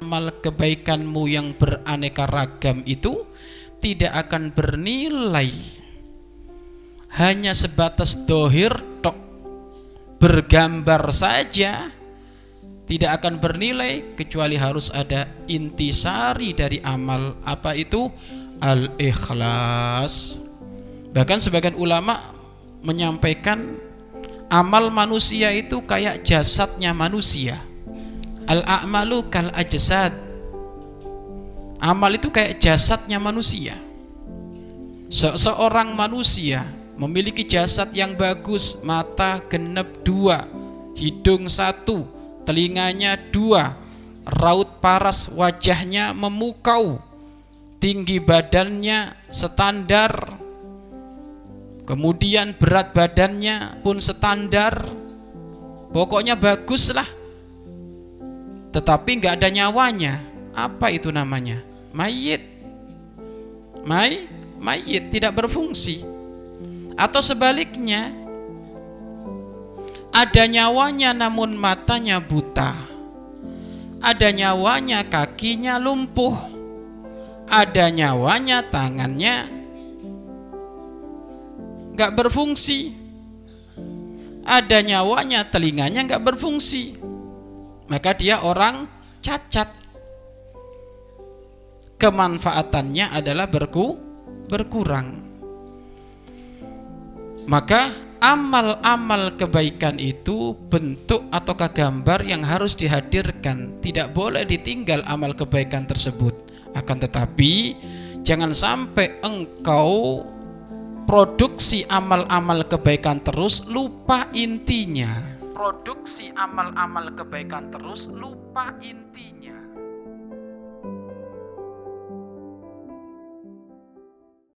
amal 0.00 0.28
kebaikanmu 0.44 1.24
yang 1.24 1.56
beraneka 1.56 2.28
ragam 2.28 2.84
itu 2.84 3.24
tidak 3.80 4.28
akan 4.28 4.52
bernilai. 4.52 5.52
Hanya 7.16 7.56
sebatas 7.56 8.18
dohir 8.28 8.76
tok 9.00 9.16
bergambar 10.20 11.08
saja 11.12 11.88
tidak 12.84 13.22
akan 13.22 13.40
bernilai 13.40 14.14
kecuali 14.14 14.60
harus 14.60 14.92
ada 14.92 15.26
intisari 15.48 16.52
dari 16.52 16.78
amal. 16.84 17.40
Apa 17.42 17.72
itu? 17.72 18.12
Al-ikhlas. 18.60 20.40
Bahkan 21.12 21.38
sebagian 21.40 21.76
ulama 21.76 22.36
menyampaikan 22.84 23.80
amal 24.52 24.92
manusia 24.92 25.50
itu 25.56 25.80
kayak 25.88 26.20
jasadnya 26.20 26.92
manusia 26.92 27.58
al-a'malu 28.46 29.26
kal 29.30 29.50
ajsad 29.54 30.14
amal 31.80 32.12
itu 32.14 32.32
kayak 32.32 32.56
jasadnya 32.56 33.20
manusia. 33.20 33.76
Se 35.06 35.28
seorang 35.38 35.94
manusia 35.94 36.66
memiliki 36.98 37.46
jasad 37.46 37.92
yang 37.94 38.18
bagus 38.18 38.80
mata 38.82 39.38
genep 39.46 40.02
dua 40.02 40.48
hidung 40.96 41.46
satu 41.46 42.08
telinganya 42.46 43.18
dua, 43.34 43.74
raut 44.22 44.78
paras 44.78 45.26
wajahnya 45.34 46.14
memukau, 46.14 47.02
tinggi 47.82 48.22
badannya 48.22 49.12
standar, 49.28 50.38
kemudian 51.84 52.54
berat 52.54 52.94
badannya 52.94 53.82
pun 53.82 53.98
standar, 53.98 54.78
pokoknya 55.90 56.38
bagus 56.38 56.94
lah. 56.94 57.06
Tetapi 58.76 59.10
nggak 59.16 59.40
ada 59.40 59.48
nyawanya, 59.48 60.20
apa 60.52 60.92
itu 60.92 61.08
namanya? 61.08 61.64
Mayit. 61.96 62.44
May, 63.88 64.28
mayit 64.60 65.08
tidak 65.08 65.32
berfungsi. 65.32 66.04
Atau 66.92 67.24
sebaliknya, 67.24 68.12
ada 70.12 70.44
nyawanya 70.44 71.16
namun 71.16 71.56
matanya 71.56 72.20
buta. 72.20 72.76
Ada 74.04 74.28
nyawanya 74.36 75.08
kakinya 75.08 75.80
lumpuh. 75.80 76.36
Ada 77.48 77.88
nyawanya 77.88 78.60
tangannya 78.68 79.48
gak 81.96 82.12
berfungsi. 82.12 82.92
Ada 84.44 84.84
nyawanya 84.84 85.48
telinganya 85.48 86.04
gak 86.04 86.28
berfungsi. 86.28 87.05
Maka 87.86 88.18
dia 88.18 88.42
orang 88.42 88.86
cacat. 89.22 89.70
Kemanfaatannya 91.96 93.08
adalah 93.08 93.48
berku, 93.48 93.96
berkurang. 94.50 95.24
Maka 97.46 98.06
amal-amal 98.20 99.36
kebaikan 99.36 100.00
itu 100.00 100.56
bentuk 100.68 101.28
ataukah 101.30 101.70
gambar 101.70 102.24
yang 102.24 102.42
harus 102.42 102.74
dihadirkan 102.74 103.78
tidak 103.84 104.16
boleh 104.16 104.48
ditinggal 104.48 105.04
amal 105.04 105.36
kebaikan 105.36 105.84
tersebut 105.84 106.32
akan 106.72 106.96
tetapi 106.96 107.76
jangan 108.24 108.56
sampai 108.56 109.20
engkau 109.20 110.24
produksi 111.04 111.84
amal-amal 111.86 112.64
kebaikan 112.64 113.20
terus 113.20 113.62
lupa 113.68 114.26
intinya 114.32 115.35
produksi 115.56 116.28
amal-amal 116.36 117.16
kebaikan 117.16 117.72
terus 117.72 118.12
lupa 118.12 118.76
intinya 118.84 119.35